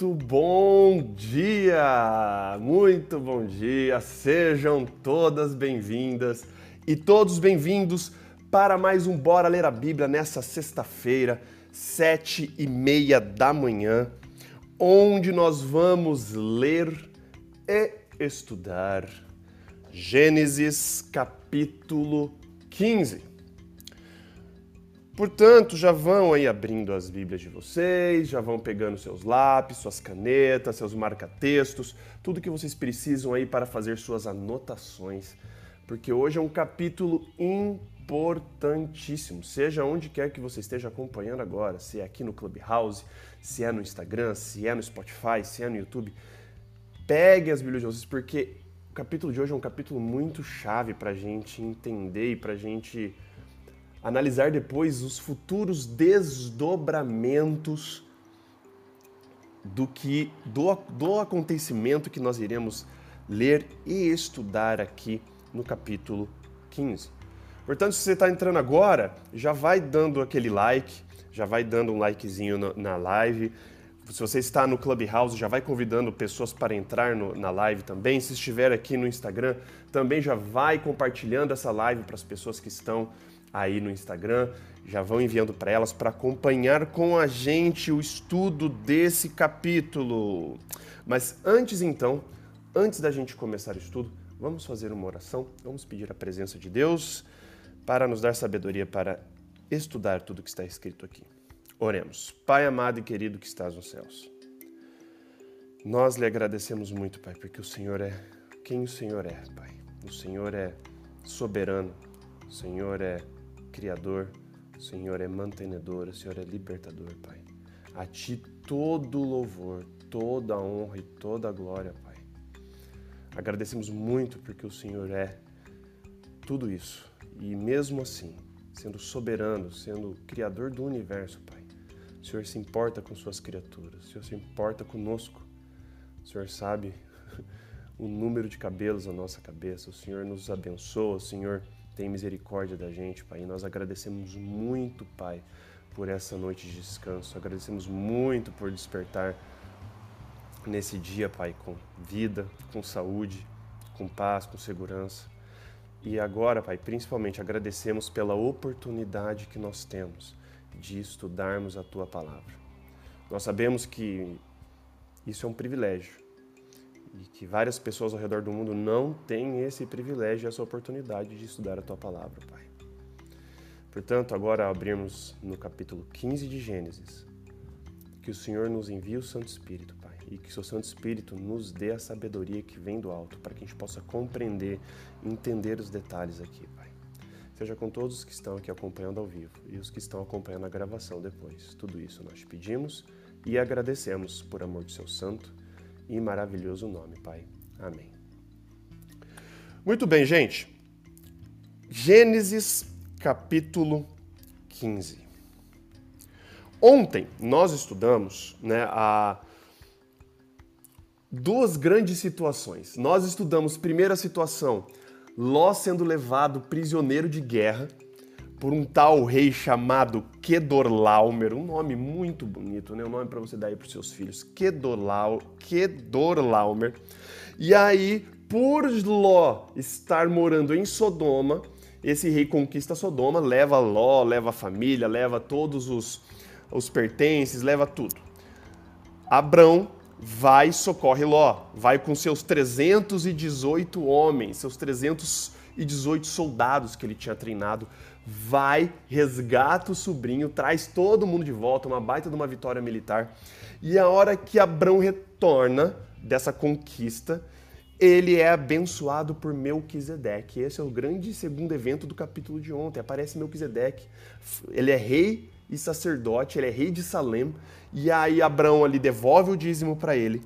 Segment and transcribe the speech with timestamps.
[0.00, 2.56] Muito bom dia!
[2.60, 4.00] Muito bom dia!
[4.00, 6.44] Sejam todas bem-vindas
[6.86, 8.12] e todos bem-vindos
[8.48, 11.42] para mais um Bora Ler a Bíblia nessa sexta-feira,
[11.72, 14.08] sete e meia da manhã,
[14.78, 17.10] onde nós vamos ler
[17.66, 17.90] e
[18.20, 19.04] estudar
[19.90, 22.32] Gênesis capítulo
[22.70, 23.27] 15.
[25.18, 29.98] Portanto, já vão aí abrindo as Bíblias de vocês, já vão pegando seus lápis, suas
[29.98, 35.34] canetas, seus marca-textos, tudo que vocês precisam aí para fazer suas anotações,
[35.88, 39.42] porque hoje é um capítulo importantíssimo.
[39.42, 43.04] Seja onde quer que você esteja acompanhando agora, se é aqui no Clubhouse,
[43.40, 46.14] se é no Instagram, se é no Spotify, se é no YouTube,
[47.08, 50.94] peguem as Bíblias de vocês, porque o capítulo de hoje é um capítulo muito chave
[50.94, 53.16] para a gente entender e para a gente
[54.02, 58.04] analisar depois os futuros desdobramentos
[59.64, 62.86] do que do, do acontecimento que nós iremos
[63.28, 65.20] ler e estudar aqui
[65.52, 66.28] no capítulo
[66.70, 67.10] 15.
[67.66, 71.98] Portanto, se você está entrando agora, já vai dando aquele like, já vai dando um
[71.98, 73.52] likezinho na, na live.
[74.10, 78.18] Se você está no Clubhouse, já vai convidando pessoas para entrar no, na live também.
[78.20, 79.54] Se estiver aqui no Instagram,
[79.92, 83.10] também já vai compartilhando essa live para as pessoas que estão
[83.52, 84.50] aí no Instagram,
[84.86, 90.58] já vão enviando para elas para acompanhar com a gente o estudo desse capítulo.
[91.06, 92.24] Mas antes então,
[92.74, 96.70] antes da gente começar o estudo, vamos fazer uma oração, vamos pedir a presença de
[96.70, 97.24] Deus
[97.84, 99.20] para nos dar sabedoria para
[99.70, 101.22] estudar tudo que está escrito aqui.
[101.78, 102.30] Oremos.
[102.44, 104.30] Pai amado e querido que estás nos céus.
[105.84, 108.12] Nós lhe agradecemos muito, Pai, porque o Senhor é
[108.64, 109.70] quem o Senhor é, Pai.
[110.04, 110.74] O Senhor é
[111.24, 111.94] soberano,
[112.46, 113.18] o Senhor é
[113.78, 114.28] Criador,
[114.76, 117.40] o Senhor é mantenedor, o Senhor é libertador, Pai.
[117.94, 122.16] A Ti todo louvor, toda a honra e toda a glória, Pai.
[123.36, 125.38] Agradecemos muito porque o Senhor é
[126.44, 127.08] tudo isso.
[127.38, 128.34] E mesmo assim,
[128.74, 131.64] sendo soberano, sendo criador do universo, Pai,
[132.20, 135.40] o Senhor se importa com suas criaturas, o Senhor se importa conosco.
[136.24, 136.92] O Senhor sabe
[137.96, 141.62] o número de cabelos na nossa cabeça, o Senhor nos abençoa, o Senhor
[141.98, 143.42] tem misericórdia da gente, Pai.
[143.42, 145.42] E nós agradecemos muito, Pai,
[145.96, 147.36] por essa noite de descanso.
[147.36, 149.34] Agradecemos muito por despertar
[150.64, 153.44] nesse dia, Pai, com vida, com saúde,
[153.94, 155.28] com paz, com segurança.
[156.00, 160.36] E agora, Pai, principalmente agradecemos pela oportunidade que nós temos
[160.78, 162.54] de estudarmos a Tua palavra.
[163.28, 164.38] Nós sabemos que
[165.26, 166.27] isso é um privilégio
[167.20, 171.44] e que várias pessoas ao redor do mundo não têm esse privilégio, essa oportunidade de
[171.44, 172.62] estudar a tua palavra, Pai.
[173.90, 177.26] Portanto, agora abrimos no capítulo 15 de Gênesis,
[178.22, 181.34] que o Senhor nos envie o Santo Espírito, Pai, e que o seu Santo Espírito
[181.34, 184.78] nos dê a sabedoria que vem do alto, para que a gente possa compreender,
[185.24, 186.88] entender os detalhes aqui, Pai.
[187.54, 190.66] Seja com todos os que estão aqui acompanhando ao vivo e os que estão acompanhando
[190.66, 191.74] a gravação depois.
[191.74, 193.04] Tudo isso nós te pedimos
[193.44, 195.52] e agradecemos por amor do seu santo
[196.08, 197.44] e maravilhoso nome, Pai.
[197.78, 198.08] Amém.
[199.84, 200.68] Muito bem, gente.
[201.88, 202.84] Gênesis
[203.20, 204.06] capítulo
[204.68, 205.18] 15.
[206.80, 209.40] Ontem nós estudamos né, a
[211.30, 212.96] duas grandes situações.
[212.96, 214.86] Nós estudamos primeira situação,
[215.36, 217.88] Ló sendo levado prisioneiro de guerra
[218.58, 223.04] por um tal rei chamado Kedorlaomer, um nome muito bonito, né?
[223.04, 226.94] Um nome para você dar aí para seus filhos, Kedorlau, Kedorlaomer.
[227.58, 231.62] E aí, por Ló estar morando em Sodoma,
[232.02, 236.22] esse rei conquista Sodoma, leva Ló, leva a família, leva todos os,
[236.70, 238.16] os pertences, leva tudo.
[239.30, 247.14] Abrão vai e socorre Ló, vai com seus 318 homens, seus 318 soldados que ele
[247.14, 247.86] tinha treinado
[248.30, 253.34] vai, resgata o sobrinho, traz todo mundo de volta, uma baita de uma vitória militar.
[253.80, 257.42] E a hora que Abrão retorna dessa conquista,
[257.98, 260.60] ele é abençoado por Melquisedeque.
[260.60, 263.00] Esse é o grande segundo evento do capítulo de ontem.
[263.00, 264.06] Aparece Melquisedeque.
[264.70, 267.54] Ele é rei e sacerdote, ele é rei de Salem.
[267.94, 270.42] E aí Abrão ali devolve o dízimo para ele.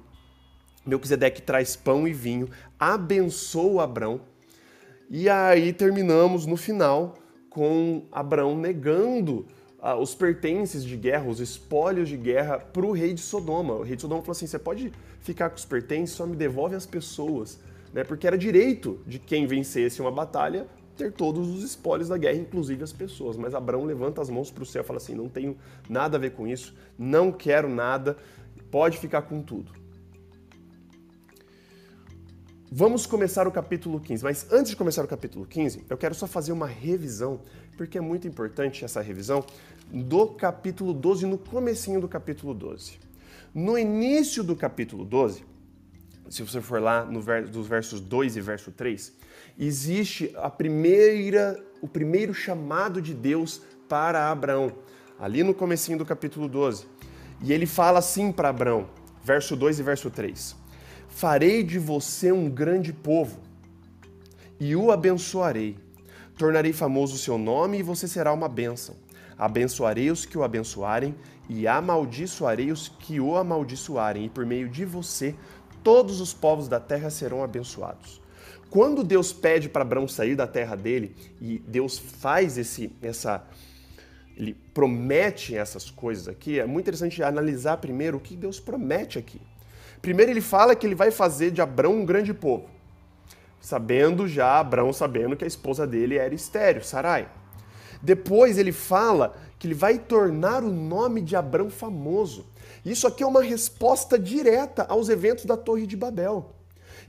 [0.86, 4.20] Melquisedeque traz pão e vinho, abençoa Abrão.
[5.10, 7.14] E aí terminamos no final
[7.52, 9.46] com Abraão negando
[9.78, 13.74] ah, os pertences de guerra, os espólios de guerra para o rei de Sodoma.
[13.74, 16.74] O rei de Sodoma falou assim: você pode ficar com os pertences, só me devolve
[16.74, 17.58] as pessoas.
[17.92, 18.04] Né?
[18.04, 20.66] Porque era direito de quem vencesse uma batalha
[20.96, 23.36] ter todos os espólios da guerra, inclusive as pessoas.
[23.36, 25.56] Mas Abraão levanta as mãos para o céu e fala assim: não tenho
[25.88, 28.16] nada a ver com isso, não quero nada.
[28.70, 29.81] pode ficar com tudo.
[32.74, 36.26] Vamos começar o capítulo 15, mas antes de começar o capítulo 15, eu quero só
[36.26, 37.42] fazer uma revisão,
[37.76, 39.44] porque é muito importante essa revisão
[39.92, 42.98] do capítulo 12, no comecinho do capítulo 12.
[43.54, 45.44] No início do capítulo 12,
[46.30, 49.12] se você for lá no ver, dos versos 2 e verso 3,
[49.58, 54.72] existe a primeira, o primeiro chamado de Deus para Abraão,
[55.20, 56.86] ali no comecinho do capítulo 12.
[57.42, 58.88] E ele fala assim para Abraão,
[59.22, 60.61] verso 2 e verso 3:
[61.12, 63.38] Farei de você um grande povo
[64.58, 65.76] e o abençoarei.
[66.36, 68.96] Tornarei famoso o seu nome e você será uma bênção.
[69.38, 71.14] Abençoarei os que o abençoarem
[71.48, 75.34] e amaldiçoarei os que o amaldiçoarem, e por meio de você
[75.84, 78.20] todos os povos da terra serão abençoados.
[78.70, 83.44] Quando Deus pede para Abraão sair da terra dele e Deus faz esse essa
[84.34, 89.40] ele promete essas coisas aqui, é muito interessante analisar primeiro o que Deus promete aqui.
[90.02, 92.68] Primeiro ele fala que ele vai fazer de Abrão um grande povo.
[93.60, 97.28] Sabendo já, Abrão sabendo que a esposa dele era estéreo, Sarai.
[98.02, 102.44] Depois ele fala que ele vai tornar o nome de Abrão famoso.
[102.84, 106.52] Isso aqui é uma resposta direta aos eventos da Torre de Babel.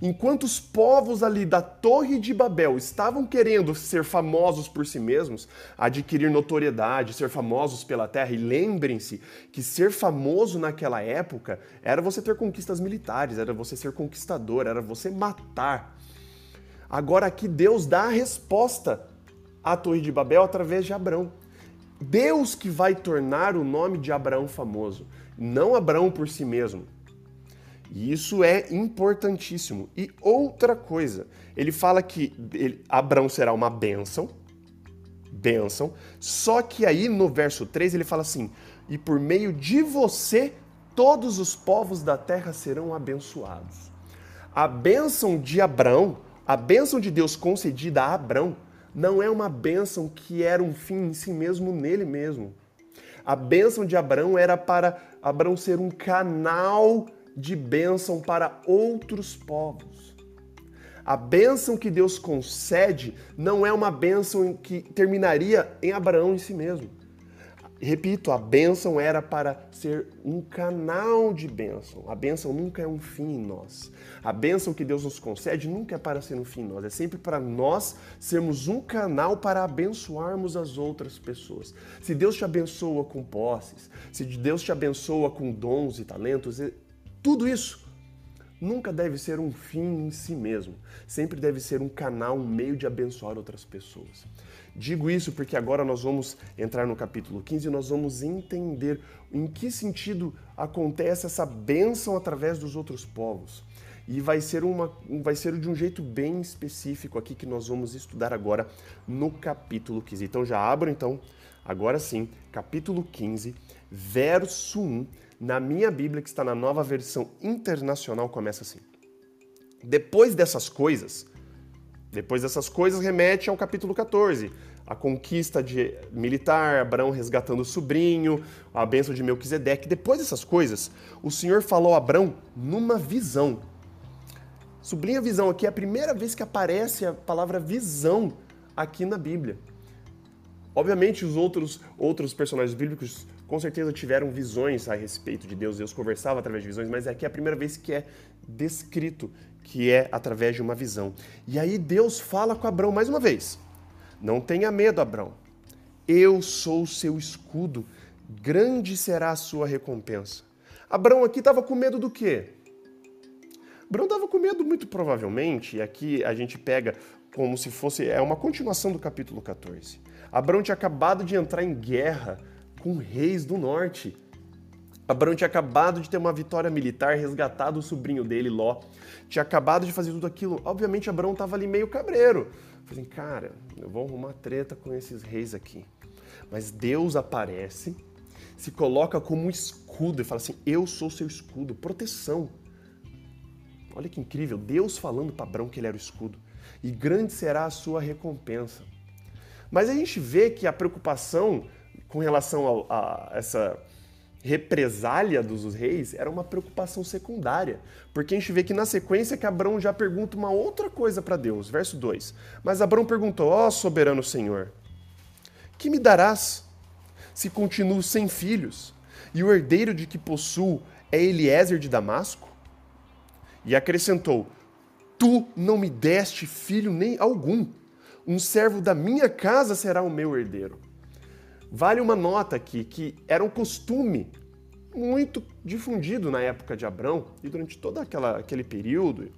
[0.05, 5.47] Enquanto os povos ali da Torre de Babel estavam querendo ser famosos por si mesmos,
[5.77, 12.21] adquirir notoriedade, ser famosos pela terra, e lembrem-se que ser famoso naquela época era você
[12.21, 15.97] ter conquistas militares, era você ser conquistador, era você matar.
[16.89, 19.07] Agora aqui Deus dá a resposta
[19.63, 21.31] à Torre de Babel através de Abraão.
[22.01, 25.07] Deus que vai tornar o nome de Abraão famoso,
[25.37, 26.91] não Abraão por si mesmo.
[27.93, 29.87] E isso é importantíssimo.
[29.95, 34.29] E outra coisa, ele fala que ele, Abraão será uma bênção,
[35.31, 38.49] bênção, só que aí no verso 3 ele fala assim:
[38.89, 40.53] e por meio de você
[40.95, 43.91] todos os povos da terra serão abençoados.
[44.55, 46.17] A bênção de Abraão,
[46.47, 48.57] a bênção de Deus concedida a Abraão,
[48.93, 52.55] não é uma bênção que era um fim em si mesmo nele mesmo.
[53.23, 60.13] A bênção de Abraão era para Abraão ser um canal de bênção para outros povos.
[61.05, 66.53] A bênção que Deus concede não é uma bênção que terminaria em Abraão em si
[66.53, 66.89] mesmo.
[67.83, 72.05] Repito, a bênção era para ser um canal de bênção.
[72.07, 73.91] A bênção nunca é um fim em nós.
[74.23, 76.85] A bênção que Deus nos concede nunca é para ser um fim em nós.
[76.85, 81.75] É sempre para nós sermos um canal para abençoarmos as outras pessoas.
[82.01, 86.61] Se Deus te abençoa com posses, se Deus te abençoa com dons e talentos,
[87.23, 87.81] tudo isso
[88.59, 90.75] nunca deve ser um fim em si mesmo.
[91.07, 94.25] Sempre deve ser um canal, um meio de abençoar outras pessoas.
[94.75, 98.99] Digo isso porque agora nós vamos entrar no capítulo 15 e nós vamos entender
[99.31, 103.63] em que sentido acontece essa bênção através dos outros povos.
[104.07, 104.91] E vai ser, uma,
[105.21, 108.67] vai ser de um jeito bem específico aqui que nós vamos estudar agora
[109.07, 110.25] no capítulo 15.
[110.25, 111.21] Então já abro então,
[111.63, 113.55] agora sim, capítulo 15,
[113.95, 115.07] verso 1
[115.39, 118.79] na minha Bíblia, que está na nova versão internacional, começa assim.
[119.83, 121.27] Depois dessas coisas,
[122.11, 124.51] depois dessas coisas remete ao capítulo 14,
[124.87, 129.87] a conquista de militar, Abraão resgatando o sobrinho, a bênção de Melquisedeque.
[129.87, 130.89] Depois dessas coisas,
[131.21, 133.59] o Senhor falou a Abraão numa visão.
[134.81, 138.33] Sublinha a visão aqui, é a primeira vez que aparece a palavra visão
[138.75, 139.55] aqui na Bíblia.
[140.75, 145.93] Obviamente, os outros, outros personagens bíblicos com certeza tiveram visões a respeito de Deus, Deus
[145.93, 148.05] conversava através de visões, mas aqui é a primeira vez que é
[148.47, 149.29] descrito
[149.63, 151.13] que é através de uma visão.
[151.47, 153.57] E aí Deus fala com Abraão mais uma vez:
[154.21, 155.33] Não tenha medo, Abraão.
[156.07, 157.85] Eu sou o seu escudo,
[158.29, 160.43] grande será a sua recompensa.
[160.89, 162.49] Abraão aqui estava com medo do quê?
[163.89, 166.95] Abraão estava com medo, muito provavelmente, e aqui a gente pega
[167.33, 169.99] como se fosse é uma continuação do capítulo 14.
[170.31, 172.37] Abraão tinha acabado de entrar em guerra
[172.83, 174.13] com reis do norte.
[175.07, 178.81] Abraão tinha acabado de ter uma vitória militar, resgatado o sobrinho dele, Ló.
[179.29, 180.61] Tinha acabado de fazer tudo aquilo.
[180.65, 182.51] Obviamente, Abraão estava ali meio cabreiro.
[182.85, 185.85] Falei, cara, eu vou arrumar treta com esses reis aqui.
[186.51, 187.95] Mas Deus aparece,
[188.57, 192.49] se coloca como um escudo e fala assim: Eu sou seu escudo, proteção.
[193.95, 196.37] Olha que incrível, Deus falando para Abraão que ele era o escudo.
[196.83, 198.83] E grande será a sua recompensa.
[199.71, 201.65] Mas a gente vê que a preocupação
[202.13, 203.75] com relação a, a essa
[204.43, 207.79] represália dos reis era uma preocupação secundária.
[208.13, 211.35] Porque a gente vê que na sequência que Abraão já pergunta uma outra coisa para
[211.35, 212.35] Deus, verso 2.
[212.63, 214.71] Mas Abraão perguntou: Ó oh, soberano Senhor,
[215.75, 216.63] que me darás
[217.33, 218.93] se continuo sem filhos?
[219.33, 222.47] E o herdeiro de que possuo é Eliezer de Damasco?
[223.65, 224.45] E acrescentou:
[225.17, 227.65] Tu não me deste filho nem algum.
[228.27, 230.92] Um servo da minha casa será o meu herdeiro.
[231.75, 234.29] Vale uma nota aqui que era um costume
[234.95, 239.31] muito difundido na época de Abrão e durante todo aquela, aquele período,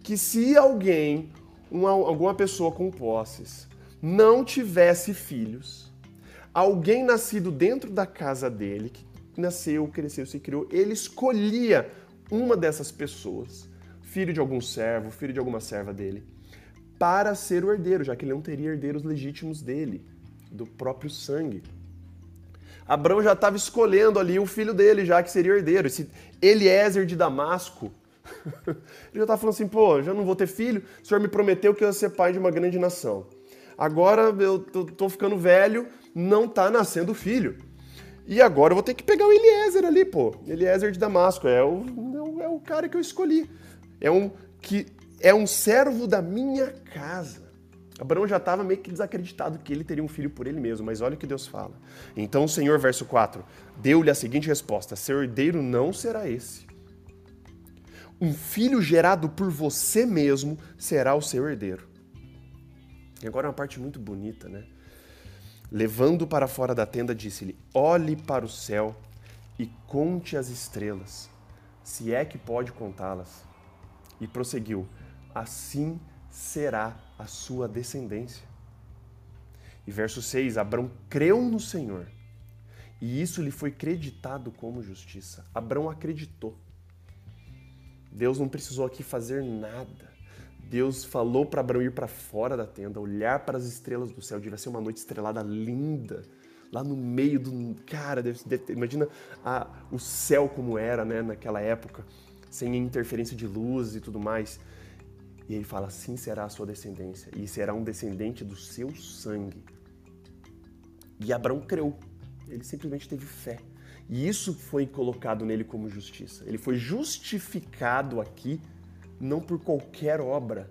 [0.00, 1.32] que se alguém,
[1.68, 3.66] uma, alguma pessoa com posses,
[4.00, 5.92] não tivesse filhos,
[6.54, 9.04] alguém nascido dentro da casa dele, que
[9.36, 11.90] nasceu, cresceu, se criou, ele escolhia
[12.30, 13.68] uma dessas pessoas,
[14.00, 16.22] filho de algum servo, filho de alguma serva dele,
[17.00, 20.13] para ser o herdeiro, já que ele não teria herdeiros legítimos dele,
[20.54, 21.62] do próprio sangue.
[22.86, 25.88] Abraão já estava escolhendo ali o filho dele, já que seria herdeiro.
[25.88, 26.08] Esse
[26.40, 27.90] Eliezer de Damasco.
[28.66, 28.76] ele
[29.14, 31.82] já estava falando assim: pô, já não vou ter filho, o senhor me prometeu que
[31.82, 33.26] eu ia ser pai de uma grande nação.
[33.76, 37.58] Agora eu tô ficando velho, não tá nascendo filho.
[38.26, 40.34] E agora eu vou ter que pegar o Eliezer ali, pô.
[40.46, 41.48] Eliezer de Damasco.
[41.48, 41.84] É o,
[42.14, 43.50] é o, é o cara que eu escolhi.
[44.00, 44.30] É um,
[44.62, 44.86] que,
[45.20, 47.43] é um servo da minha casa.
[48.00, 51.00] Abraão já estava meio que desacreditado que ele teria um filho por ele mesmo, mas
[51.00, 51.74] olha o que Deus fala.
[52.16, 53.44] Então o Senhor, verso 4,
[53.76, 56.66] deu-lhe a seguinte resposta: Seu herdeiro não será esse.
[58.20, 61.88] Um filho gerado por você mesmo será o seu herdeiro.
[63.22, 64.64] E agora uma parte muito bonita, né?
[65.70, 68.96] Levando para fora da tenda, disse-lhe: Olhe para o céu
[69.58, 71.30] e conte as estrelas,
[71.82, 73.44] se é que pode contá-las.
[74.20, 74.88] E prosseguiu:
[75.32, 76.13] Assim será
[77.18, 78.44] a sua descendência.
[79.86, 82.06] E verso 6: Abrão creu no Senhor,
[83.00, 85.44] e isso lhe foi creditado como justiça.
[85.54, 86.58] Abrão acreditou.
[88.10, 90.12] Deus não precisou aqui fazer nada.
[90.70, 94.40] Deus falou para Abraão ir para fora da tenda, olhar para as estrelas do céu.
[94.40, 96.22] Devia ser uma noite estrelada linda,
[96.72, 97.76] lá no meio do.
[97.84, 98.22] Cara,
[98.70, 99.08] imagina
[99.44, 102.04] a, o céu como era né, naquela época,
[102.50, 104.58] sem interferência de luz e tudo mais.
[105.48, 109.62] E ele fala: assim será a sua descendência, e será um descendente do seu sangue.
[111.20, 111.96] E Abraão creu,
[112.48, 113.58] ele simplesmente teve fé.
[114.08, 116.44] E isso foi colocado nele como justiça.
[116.46, 118.60] Ele foi justificado aqui
[119.20, 120.70] não por qualquer obra.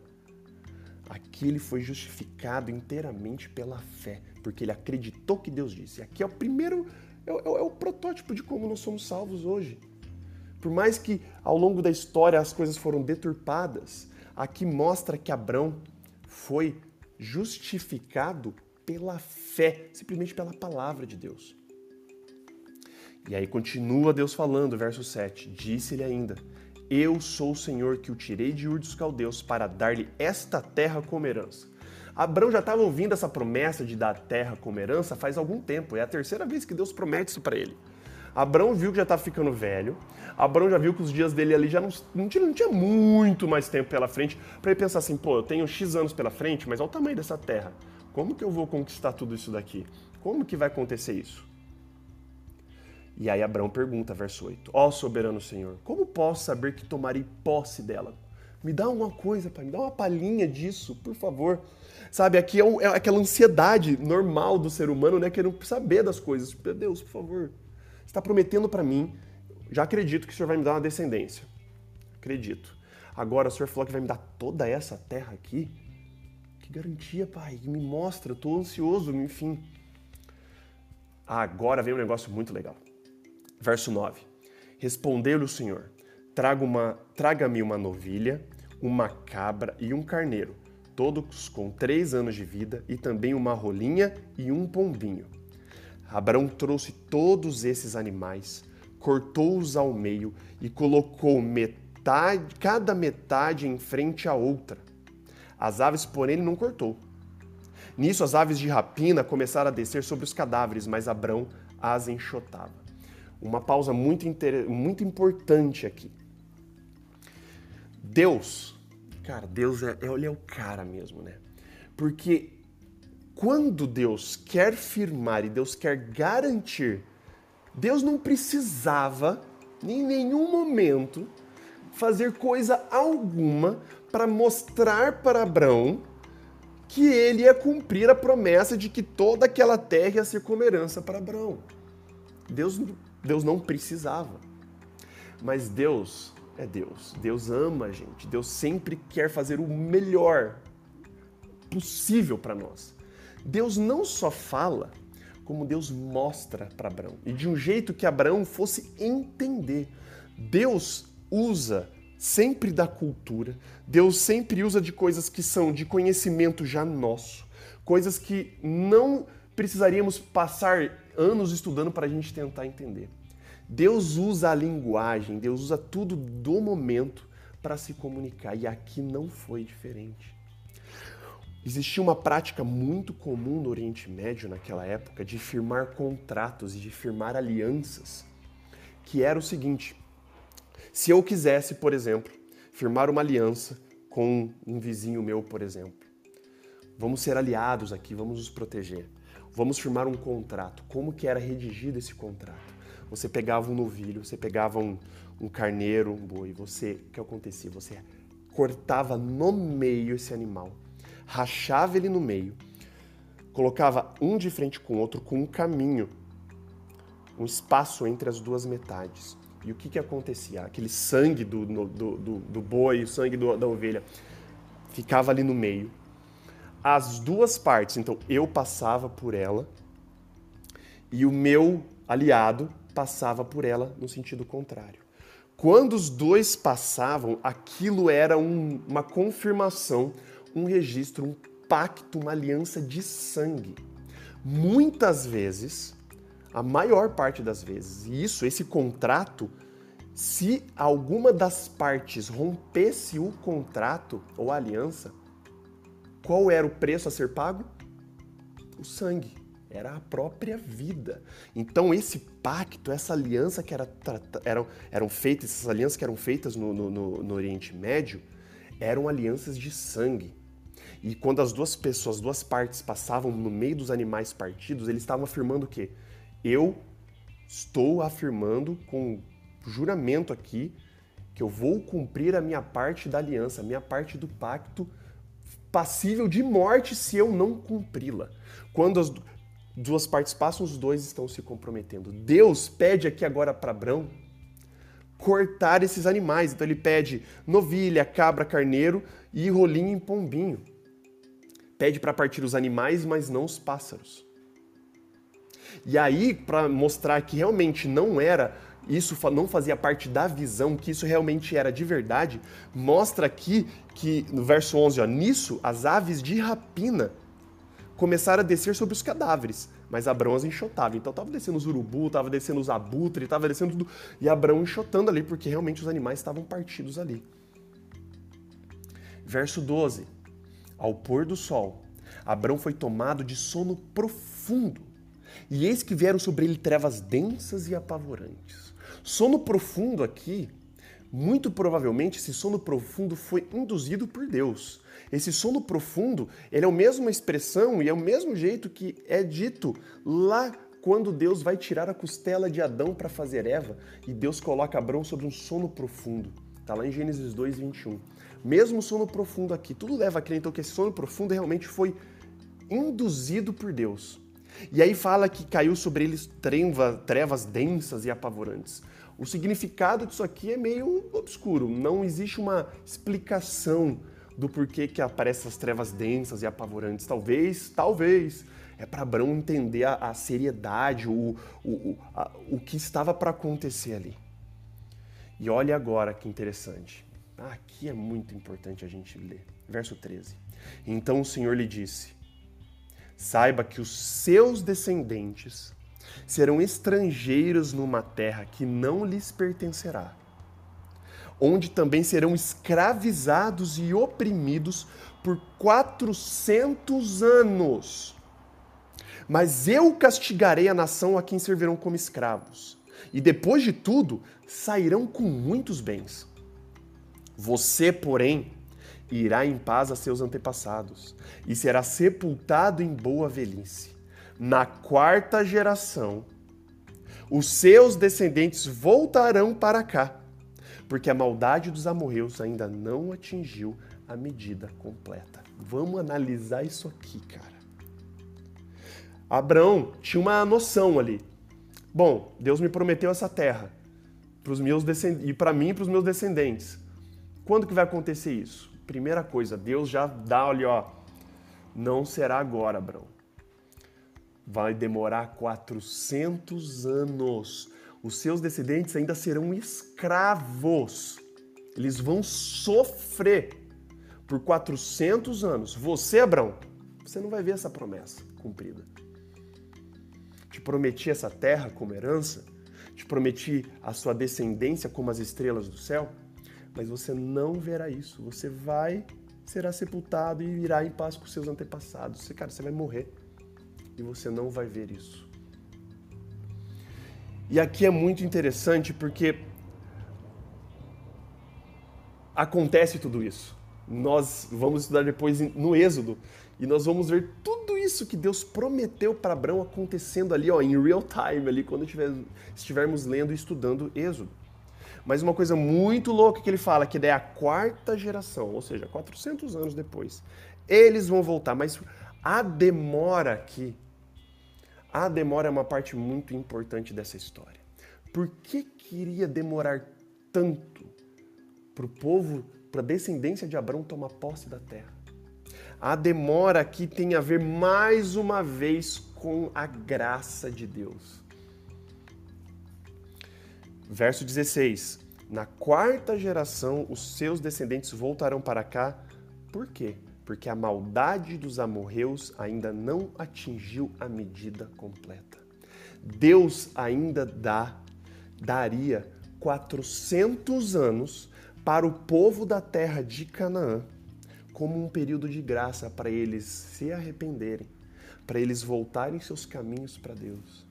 [1.10, 6.00] Aqui ele foi justificado inteiramente pela fé, porque ele acreditou que Deus disse.
[6.00, 6.86] E aqui é o primeiro,
[7.26, 9.80] é, é, é o protótipo de como nós somos salvos hoje.
[10.62, 15.82] Por mais que ao longo da história as coisas foram deturpadas, aqui mostra que Abraão
[16.28, 16.76] foi
[17.18, 18.54] justificado
[18.86, 21.56] pela fé, simplesmente pela palavra de Deus.
[23.30, 25.50] E aí continua Deus falando, verso 7.
[25.50, 26.36] Disse-lhe ainda:
[26.90, 31.02] eu sou o Senhor que o tirei de Ur dos Caldeus para dar-lhe esta terra
[31.02, 31.68] como herança.
[32.16, 35.96] Abraão já estava ouvindo essa promessa de dar a terra como herança faz algum tempo.
[35.96, 37.76] É a terceira vez que Deus promete isso para ele.
[38.36, 39.96] Abraão viu que já estava ficando velho.
[40.38, 43.48] Abraão já viu que os dias dele ali já não, não, tinha, não tinha muito
[43.48, 46.68] mais tempo pela frente para ele pensar assim: pô, eu tenho X anos pela frente,
[46.68, 47.72] mas olha o tamanho dessa terra.
[48.12, 49.86] Como que eu vou conquistar tudo isso daqui?
[50.22, 51.46] Como que vai acontecer isso?
[53.16, 57.26] E aí Abraão pergunta, verso 8: Ó oh, soberano Senhor, como posso saber que tomarei
[57.44, 58.16] posse dela?
[58.64, 61.60] Me dá uma coisa, pai, me dá uma palhinha disso, por favor.
[62.10, 65.30] Sabe, aqui é, um, é aquela ansiedade normal do ser humano, né?
[65.30, 66.56] Querendo saber das coisas.
[66.56, 67.52] Meu Deus, por favor,
[68.14, 69.16] está prometendo para mim,
[69.72, 71.44] já acredito que o Senhor vai me dar uma descendência.
[72.18, 72.78] Acredito.
[73.16, 75.72] Agora o Senhor falou que vai me dar toda essa terra aqui.
[76.60, 79.64] Que garantia, pai, me mostra, estou ansioso, enfim.
[81.26, 82.78] Agora vem um negócio muito legal.
[83.60, 84.22] Verso 9.
[84.78, 85.90] Respondeu-lhe o Senhor:
[86.36, 88.46] Traga-me uma, traga uma novilha,
[88.80, 90.56] uma cabra e um carneiro,
[90.96, 95.26] todos com três anos de vida, e também uma rolinha e um pombinho.
[96.14, 98.64] Abraão trouxe todos esses animais,
[99.00, 104.78] cortou-os ao meio e colocou metade, cada metade em frente à outra.
[105.60, 106.98] As aves, porém, ele não cortou.
[107.98, 111.48] Nisso, as aves de rapina começaram a descer sobre os cadáveres, mas Abrão
[111.82, 112.84] as enxotava
[113.44, 114.68] uma pausa muito, inter...
[114.70, 116.10] muito importante aqui.
[118.02, 118.80] Deus,
[119.24, 121.36] cara, Deus é, ele é o cara mesmo, né?
[121.98, 122.53] Porque
[123.36, 127.04] quando Deus quer firmar e Deus quer garantir,
[127.74, 129.42] Deus não precisava,
[129.84, 131.28] em nenhum momento,
[131.92, 136.02] fazer coisa alguma para mostrar para Abraão
[136.88, 141.02] que ele ia cumprir a promessa de que toda aquela terra ia ser como herança
[141.02, 141.58] para Abraão.
[142.48, 142.80] Deus
[143.24, 144.40] Deus não precisava.
[145.42, 147.14] Mas Deus é Deus.
[147.22, 148.28] Deus ama a gente.
[148.28, 150.60] Deus sempre quer fazer o melhor
[151.72, 152.93] possível para nós.
[153.46, 154.92] Deus não só fala,
[155.44, 157.18] como Deus mostra para Abraão.
[157.26, 159.88] E de um jeito que Abraão fosse entender.
[160.38, 166.86] Deus usa sempre da cultura, Deus sempre usa de coisas que são de conhecimento já
[166.86, 167.46] nosso,
[167.84, 173.10] coisas que não precisaríamos passar anos estudando para a gente tentar entender.
[173.68, 177.28] Deus usa a linguagem, Deus usa tudo do momento
[177.62, 180.33] para se comunicar e aqui não foi diferente.
[181.66, 186.90] Existia uma prática muito comum no Oriente Médio naquela época de firmar contratos e de
[186.90, 188.26] firmar alianças,
[189.06, 189.96] que era o seguinte:
[190.92, 192.34] se eu quisesse, por exemplo,
[192.72, 193.80] firmar uma aliança
[194.10, 196.06] com um vizinho meu, por exemplo,
[196.98, 199.08] vamos ser aliados aqui, vamos nos proteger.
[199.56, 200.84] Vamos firmar um contrato.
[200.90, 202.74] Como que era redigido esse contrato?
[203.10, 204.98] Você pegava um novilho, você pegava um,
[205.40, 207.70] um carneiro, um boi, você, o que acontecia?
[207.70, 208.00] Você
[208.52, 210.72] cortava no meio esse animal,
[211.34, 212.54] rachava ele no meio,
[213.52, 216.08] colocava um de frente com o outro com um caminho,
[217.40, 219.36] um espaço entre as duas metades.
[219.66, 220.62] E o que, que acontecia?
[220.62, 224.04] Aquele sangue do, do, do, do boi, o sangue do, da ovelha,
[224.90, 225.90] ficava ali no meio
[226.84, 227.98] as duas partes.
[227.98, 229.68] Então eu passava por ela
[231.12, 235.02] e o meu aliado passava por ela no sentido contrário.
[235.56, 240.12] Quando os dois passavam, aquilo era um, uma confirmação,
[240.56, 241.36] um registro, um
[241.68, 243.76] pacto, uma aliança de sangue.
[244.44, 245.96] Muitas vezes,
[246.54, 249.50] a maior parte das vezes, e isso, esse contrato,
[250.14, 255.12] se alguma das partes rompesse o contrato ou a aliança,
[256.24, 257.66] qual era o preço a ser pago?
[258.78, 259.36] O sangue.
[259.70, 261.24] Era a própria vida.
[261.56, 263.90] Então, esse pacto, essa aliança que era,
[264.46, 268.22] eram, eram feitas, essas alianças que eram feitas no, no, no Oriente Médio,
[268.80, 270.36] eram alianças de sangue.
[271.04, 275.04] E quando as duas pessoas, as duas partes passavam no meio dos animais partidos, eles
[275.04, 275.92] estavam afirmando o quê?
[276.42, 276.78] Eu
[277.46, 279.22] estou afirmando com
[279.68, 280.74] juramento aqui
[281.36, 284.88] que eu vou cumprir a minha parte da aliança, a minha parte do pacto
[285.72, 288.30] passível de morte se eu não cumpri-la.
[288.72, 289.12] Quando as
[289.76, 292.14] duas partes passam, os dois estão se comprometendo.
[292.14, 294.08] Deus pede aqui agora para Abraão
[295.18, 296.54] cortar esses animais.
[296.54, 300.73] Então ele pede novilha, cabra, carneiro e rolinho em pombinho.
[301.78, 304.26] Pede para partir os animais, mas não os pássaros.
[305.86, 308.56] E aí, para mostrar que realmente não era
[308.88, 312.42] isso não fazia parte da visão, que isso realmente era de verdade,
[312.74, 317.12] mostra aqui que, no verso 11, ó, nisso as aves de rapina
[317.96, 320.98] começaram a descer sobre os cadáveres, mas Abraão as enxotava.
[320.98, 323.88] Então estava descendo os urubu, estava descendo os abutres, estava descendo tudo,
[324.20, 327.24] e Abraão enxotando ali, porque realmente os animais estavam partidos ali.
[329.26, 330.06] Verso 12.
[330.78, 331.84] Ao pôr do sol,
[332.26, 334.82] Abraão foi tomado de sono profundo,
[335.50, 338.74] e eis que vieram sobre ele trevas densas e apavorantes.
[339.04, 340.50] Sono profundo aqui,
[341.12, 344.82] muito provavelmente esse sono profundo foi induzido por Deus.
[345.12, 349.22] Esse sono profundo, ele é a mesma expressão e é o mesmo jeito que é
[349.22, 354.40] dito lá quando Deus vai tirar a costela de Adão para fazer Eva e Deus
[354.42, 356.34] coloca Abraão sobre um sono profundo.
[356.60, 358.00] Está lá em Gênesis 2, 21.
[358.44, 359.74] Mesmo sono profundo aqui.
[359.74, 361.96] Tudo leva a crer então que esse sono profundo realmente foi
[362.70, 364.20] induzido por Deus.
[364.72, 368.82] E aí fala que caiu sobre eles treva, trevas densas e apavorantes.
[369.18, 371.70] O significado disso aqui é meio obscuro.
[371.70, 374.00] Não existe uma explicação
[374.38, 377.06] do porquê que aparecem essas trevas densas e apavorantes.
[377.06, 378.44] Talvez, talvez,
[378.78, 383.94] é para Abraão entender a, a seriedade, o, o, a, o que estava para acontecer
[383.94, 384.18] ali.
[385.40, 387.06] E olha agora que interessante.
[387.52, 389.46] Aqui é muito importante a gente ler.
[389.68, 390.36] Verso 13.
[390.88, 392.14] Então o Senhor lhe disse:
[393.18, 395.74] Saiba que os seus descendentes
[396.26, 400.16] serão estrangeiros numa terra que não lhes pertencerá,
[401.40, 404.88] onde também serão escravizados e oprimidos
[405.22, 408.16] por 400 anos.
[409.28, 412.78] Mas eu castigarei a nação a quem servirão como escravos,
[413.14, 416.33] e depois de tudo sairão com muitos bens.
[417.38, 418.52] Você, porém,
[419.12, 421.16] irá em paz a seus antepassados
[421.48, 423.92] e será sepultado em boa velhice.
[424.40, 426.26] Na quarta geração,
[427.30, 430.20] os seus descendentes voltarão para cá,
[430.88, 435.42] porque a maldade dos amorreus ainda não atingiu a medida completa.
[435.58, 437.54] Vamos analisar isso aqui, cara.
[439.30, 441.22] Abraão tinha uma noção ali.
[441.94, 443.72] Bom, Deus me prometeu essa terra
[444.44, 444.84] para os meus
[445.24, 446.78] e para mim e para os meus descendentes.
[447.46, 448.72] Quando que vai acontecer isso?
[448.88, 450.86] Primeira coisa, Deus já dá ali, ó,
[451.76, 453.08] não será agora, Abraão.
[454.46, 457.72] Vai demorar 400 anos.
[458.02, 461.18] os seus descendentes ainda serão escravos.
[461.76, 463.58] Eles vão sofrer
[464.28, 465.74] por 400 anos.
[465.74, 466.56] Você, Abraão,
[467.04, 468.84] você não vai ver essa promessa cumprida.
[470.52, 472.44] Te prometi essa terra como herança,
[472.96, 476.12] te prometi a sua descendência como as estrelas do céu,
[476.76, 478.22] mas você não verá isso.
[478.24, 479.06] Você vai
[479.46, 482.22] será sepultado e irá em paz com seus antepassados.
[482.22, 483.12] Você, cara, você vai morrer
[483.98, 485.28] e você não vai ver isso.
[487.50, 489.38] E aqui é muito interessante porque
[492.36, 493.56] acontece tudo isso.
[493.88, 496.18] Nós vamos estudar depois no Êxodo
[496.60, 500.82] e nós vamos ver tudo isso que Deus prometeu para Abraão acontecendo ali, ó, em
[500.82, 501.86] real time, ali quando
[502.56, 504.30] estivermos lendo e estudando Êxodo.
[505.06, 508.88] Mas uma coisa muito louca que ele fala, que é a quarta geração, ou seja,
[508.88, 510.24] 400 anos depois,
[510.68, 511.80] eles vão voltar, mas
[512.24, 513.76] a demora aqui,
[514.92, 517.60] a demora é uma parte muito importante dessa história.
[518.14, 519.86] Por que queria demorar
[520.32, 520.86] tanto
[521.76, 524.94] para o povo, para a descendência de Abraão tomar posse da terra?
[525.82, 531.23] A demora aqui tem a ver mais uma vez com a graça de Deus.
[533.90, 538.98] Verso 16: Na quarta geração, os seus descendentes voltarão para cá.
[539.52, 539.96] Por quê?
[540.26, 545.38] Porque a maldade dos amorreus ainda não atingiu a medida completa.
[546.04, 547.78] Deus ainda dá,
[548.42, 549.08] daria
[549.40, 551.30] 400 anos
[551.64, 553.84] para o povo da terra de Canaã
[554.54, 557.68] como um período de graça para eles se arrependerem,
[558.26, 560.66] para eles voltarem seus caminhos para Deus.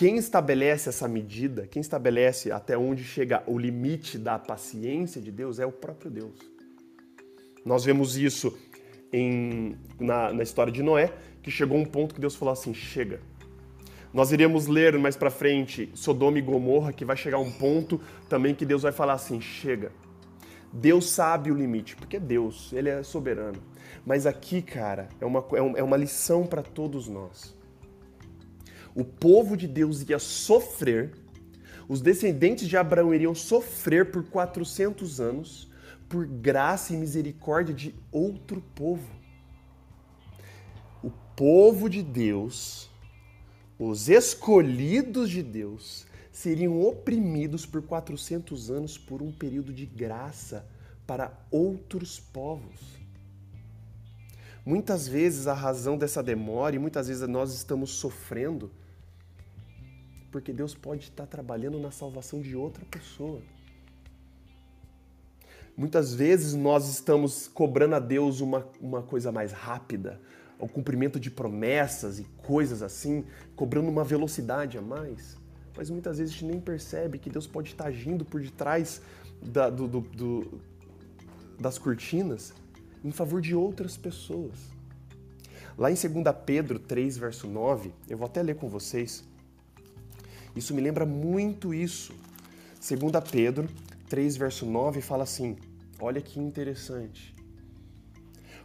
[0.00, 5.58] Quem estabelece essa medida, quem estabelece até onde chega o limite da paciência de Deus
[5.58, 6.38] é o próprio Deus.
[7.66, 8.58] Nós vemos isso
[9.12, 13.20] em, na, na história de Noé, que chegou um ponto que Deus falou assim: chega.
[14.10, 18.54] Nós iremos ler mais para frente Sodoma e Gomorra, que vai chegar um ponto também
[18.54, 19.92] que Deus vai falar assim: chega.
[20.72, 23.62] Deus sabe o limite, porque é Deus, Ele é soberano.
[24.06, 27.59] Mas aqui, cara, é uma, é, é uma lição para todos nós
[29.00, 31.12] o povo de Deus ia sofrer,
[31.88, 35.70] os descendentes de Abraão iriam sofrer por 400 anos
[36.08, 39.08] por graça e misericórdia de outro povo.
[41.02, 42.90] O povo de Deus,
[43.78, 50.66] os escolhidos de Deus, seriam oprimidos por 400 anos por um período de graça
[51.06, 53.00] para outros povos.
[54.64, 58.70] Muitas vezes a razão dessa demora e muitas vezes nós estamos sofrendo
[60.30, 63.40] porque Deus pode estar trabalhando na salvação de outra pessoa.
[65.76, 70.20] Muitas vezes nós estamos cobrando a Deus uma, uma coisa mais rápida,
[70.58, 73.24] o cumprimento de promessas e coisas assim,
[73.56, 75.38] cobrando uma velocidade a mais.
[75.76, 79.00] Mas muitas vezes a gente nem percebe que Deus pode estar agindo por detrás
[79.40, 80.60] da, do, do, do,
[81.58, 82.52] das cortinas
[83.02, 84.70] em favor de outras pessoas.
[85.78, 86.06] Lá em 2
[86.44, 89.24] Pedro 3, verso 9, eu vou até ler com vocês.
[90.54, 92.12] Isso me lembra muito isso.
[92.80, 93.68] 2 Pedro
[94.08, 95.56] 3, verso 9 fala assim:
[96.00, 97.34] olha que interessante.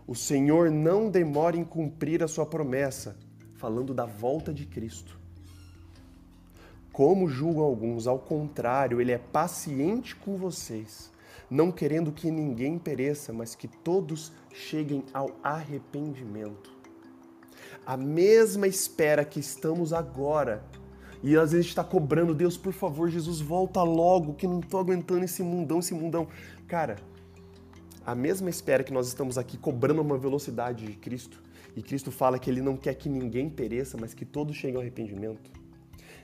[0.07, 3.17] O Senhor não demora em cumprir a sua promessa,
[3.55, 5.19] falando da volta de Cristo.
[6.91, 11.11] Como julgam alguns, ao contrário, ele é paciente com vocês,
[11.49, 16.73] não querendo que ninguém pereça, mas que todos cheguem ao arrependimento.
[17.85, 20.63] A mesma espera que estamos agora
[21.25, 24.59] e às vezes a gente está cobrando, Deus, por favor, Jesus, volta logo, que não
[24.59, 26.27] estou aguentando esse mundão, esse mundão.
[26.67, 26.97] Cara,
[28.05, 31.41] a mesma espera que nós estamos aqui cobrando uma velocidade de Cristo,
[31.75, 34.83] e Cristo fala que Ele não quer que ninguém pereça, mas que todos cheguem ao
[34.83, 35.49] arrependimento.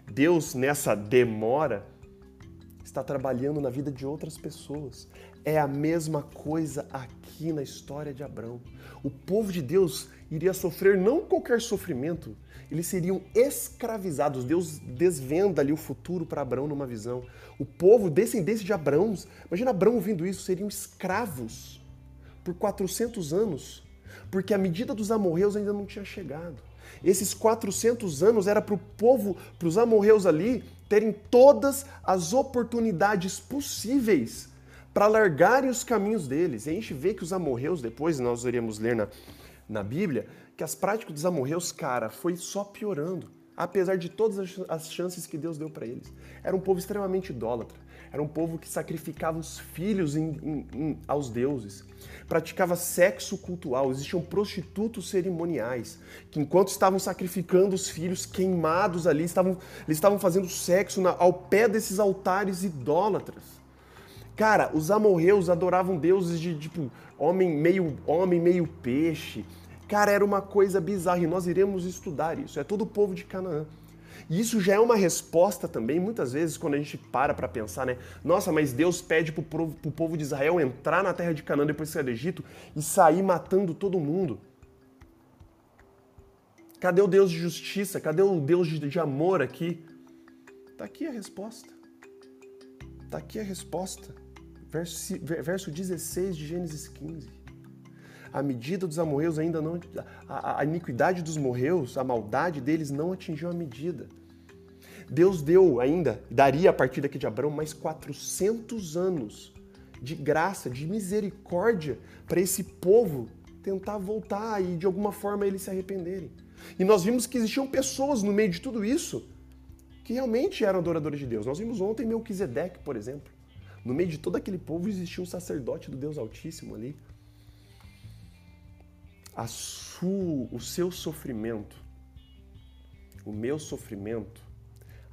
[0.06, 1.84] Deus, nessa demora,
[2.86, 5.08] está trabalhando na vida de outras pessoas.
[5.44, 8.62] É a mesma coisa aqui na história de Abraão.
[9.04, 12.38] O povo de Deus iria sofrer não qualquer sofrimento,
[12.72, 14.46] eles seriam escravizados.
[14.46, 17.24] Deus desvenda ali o futuro para Abraão numa visão.
[17.60, 19.14] O povo, descendente de Abraão,
[19.48, 21.86] imagina Abraão ouvindo isso, seriam escravos
[22.44, 23.84] por 400 anos,
[24.32, 26.56] porque a medida dos amorreus ainda não tinha chegado.
[27.04, 33.40] Esses 400 anos era para o povo, para os amorreus ali, terem todas as oportunidades
[33.40, 34.50] possíveis
[34.94, 36.66] para largarem os caminhos deles.
[36.66, 39.08] E a gente vê que os amorreus, depois nós iremos ler na,
[39.68, 43.30] na Bíblia, que as práticas dos amorreus, cara, foi só piorando.
[43.56, 46.12] apesar de todas as chances que Deus deu para eles.
[46.44, 47.78] Era um povo extremamente idólatra.
[48.12, 51.86] Era um povo que sacrificava os filhos em, em, em, aos deuses,
[52.28, 55.98] praticava sexo cultual, existiam prostitutos cerimoniais,
[56.30, 61.32] que enquanto estavam sacrificando os filhos queimados ali, estavam, eles estavam fazendo sexo na, ao
[61.32, 63.44] pé desses altares idólatras.
[64.36, 69.46] Cara, os amorreus adoravam deuses de tipo homem meio homem, meio peixe.
[69.92, 72.58] Cara, era uma coisa bizarra e nós iremos estudar isso.
[72.58, 73.66] É todo o povo de Canaã.
[74.30, 77.86] E isso já é uma resposta também, muitas vezes, quando a gente para para pensar,
[77.86, 77.98] né?
[78.24, 81.90] Nossa, mas Deus pede para o povo de Israel entrar na terra de Canaã depois
[81.90, 82.42] de sair do Egito
[82.74, 84.40] e sair matando todo mundo.
[86.80, 88.00] Cadê o Deus de justiça?
[88.00, 89.84] Cadê o Deus de, de amor aqui?
[90.78, 91.68] Tá aqui a resposta.
[93.10, 94.16] Tá aqui a resposta.
[94.70, 97.41] Verso, verso 16 de Gênesis 15.
[98.32, 99.80] A medida dos amorreus ainda não.
[100.28, 104.08] A, a iniquidade dos morreus, a maldade deles não atingiu a medida.
[105.10, 109.54] Deus deu ainda, daria a partir daqui de Abraão, mais 400 anos
[110.02, 113.28] de graça, de misericórdia para esse povo
[113.62, 116.32] tentar voltar e de alguma forma eles se arrependerem.
[116.80, 119.28] E nós vimos que existiam pessoas no meio de tudo isso
[120.04, 121.46] que realmente eram adoradores de Deus.
[121.46, 123.32] Nós vimos ontem Melquisedeque, por exemplo.
[123.84, 126.96] No meio de todo aquele povo existia um sacerdote do Deus Altíssimo ali.
[129.36, 131.76] A sua, o seu sofrimento,
[133.26, 134.44] o meu sofrimento,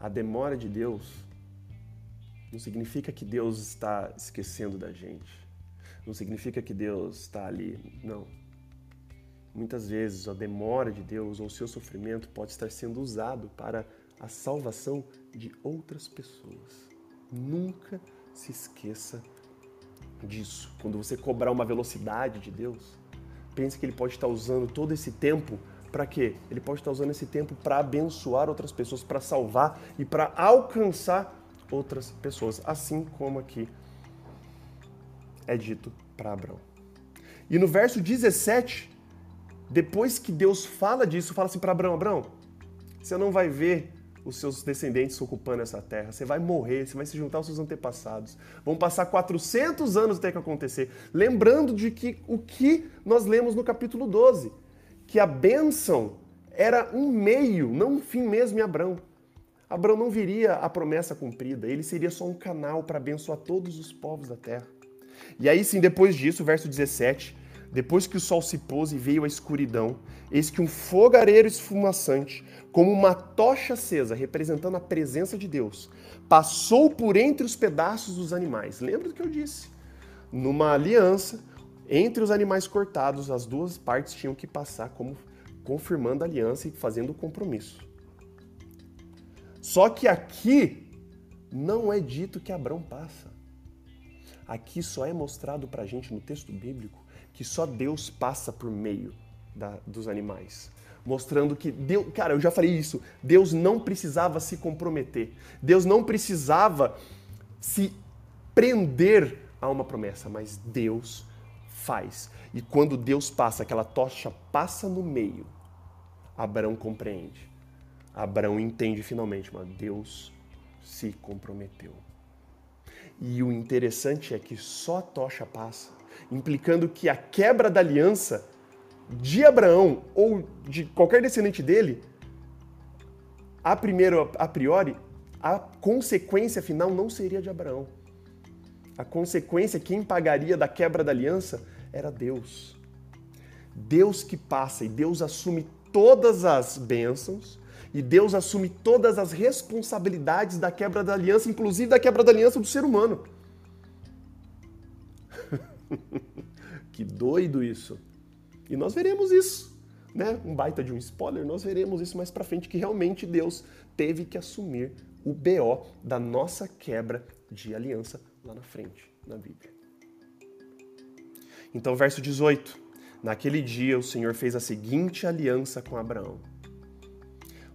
[0.01, 1.13] a demora de Deus
[2.53, 5.47] não significa que Deus está esquecendo da gente.
[6.07, 7.79] Não significa que Deus está ali.
[8.03, 8.27] Não.
[9.55, 13.87] Muitas vezes a demora de Deus ou o seu sofrimento pode estar sendo usado para
[14.19, 16.89] a salvação de outras pessoas.
[17.31, 18.01] Nunca
[18.33, 19.23] se esqueça
[20.23, 20.75] disso.
[20.81, 22.98] Quando você cobrar uma velocidade de Deus,
[23.59, 25.59] pense que Ele pode estar usando todo esse tempo
[25.91, 26.37] para quê?
[26.49, 31.35] Ele pode estar usando esse tempo para abençoar outras pessoas, para salvar e para alcançar
[31.69, 33.69] outras pessoas, assim como aqui
[35.45, 36.61] é dito para Abraão.
[37.51, 38.89] E no verso 17,
[39.69, 42.27] depois que Deus fala disso, fala assim para Abraão: Abraão,
[43.03, 43.93] você não vai ver
[44.31, 46.13] os seus descendentes ocupando essa terra.
[46.13, 48.37] Você vai morrer, você vai se juntar aos seus antepassados.
[48.65, 50.91] Vão passar 400 anos até que acontecer.
[51.13, 54.53] Lembrando de que o que nós lemos no capítulo 12
[55.07, 56.19] que a bênção
[56.53, 58.99] era um meio, não um fim mesmo em Abraão.
[59.69, 63.93] Abraão não viria a promessa cumprida, ele seria só um canal para abençoar todos os
[63.93, 64.67] povos da terra.
[65.41, 67.37] E aí sim, depois disso, verso 17,
[67.71, 69.99] depois que o sol se pôs e veio a escuridão,
[70.31, 75.91] eis que um fogareiro esfumaçante, como uma tocha acesa, representando a presença de Deus,
[76.29, 78.81] passou por entre os pedaços dos animais.
[78.81, 79.69] Lembra do que eu disse?
[80.33, 81.41] Numa aliança,
[81.89, 85.17] entre os animais cortados, as duas partes tinham que passar como
[85.65, 87.87] confirmando a aliança e fazendo o compromisso.
[89.61, 90.89] Só que aqui
[91.53, 93.29] não é dito que Abraão passa.
[94.47, 97.05] Aqui só é mostrado para a gente no texto bíblico
[97.39, 99.15] que só Deus passa por meio
[99.55, 100.73] da, dos animais.
[101.07, 105.33] Mostrando que Deus, cara, eu já falei isso, Deus não precisava se comprometer.
[105.63, 106.99] Deus não precisava
[107.61, 107.93] se
[108.57, 111.25] prender a uma promessa, mas Deus
[111.69, 112.29] faz.
[112.53, 115.47] E quando Deus passa, aquela tocha passa no meio,
[116.37, 117.49] Abraão compreende.
[118.13, 120.33] Abraão entende finalmente, mas Deus
[120.83, 121.93] se comprometeu.
[123.21, 125.98] E o interessante é que só a tocha passa,
[126.31, 128.45] implicando que a quebra da aliança
[129.11, 132.03] de Abraão ou de qualquer descendente dele,
[133.65, 134.97] a primeiro a priori,
[135.41, 137.87] a consequência final não seria de Abraão.
[138.97, 141.63] A consequência, quem pagaria da quebra da aliança
[141.93, 142.77] era Deus.
[143.75, 147.59] Deus que passa e Deus assume todas as bênçãos
[147.95, 152.59] e Deus assume todas as responsabilidades da quebra da aliança, inclusive da quebra da aliança
[152.59, 153.25] do ser humano.
[156.93, 157.99] que doido isso.
[158.69, 159.79] E nós veremos isso,
[160.15, 160.41] né?
[160.45, 163.65] Um baita de um spoiler, nós veremos isso mais para frente que realmente Deus
[163.97, 164.93] teve que assumir
[165.25, 169.73] o BO da nossa quebra de aliança lá na frente na Bíblia.
[171.75, 172.89] Então, verso 18.
[173.23, 176.41] Naquele dia o Senhor fez a seguinte aliança com Abraão.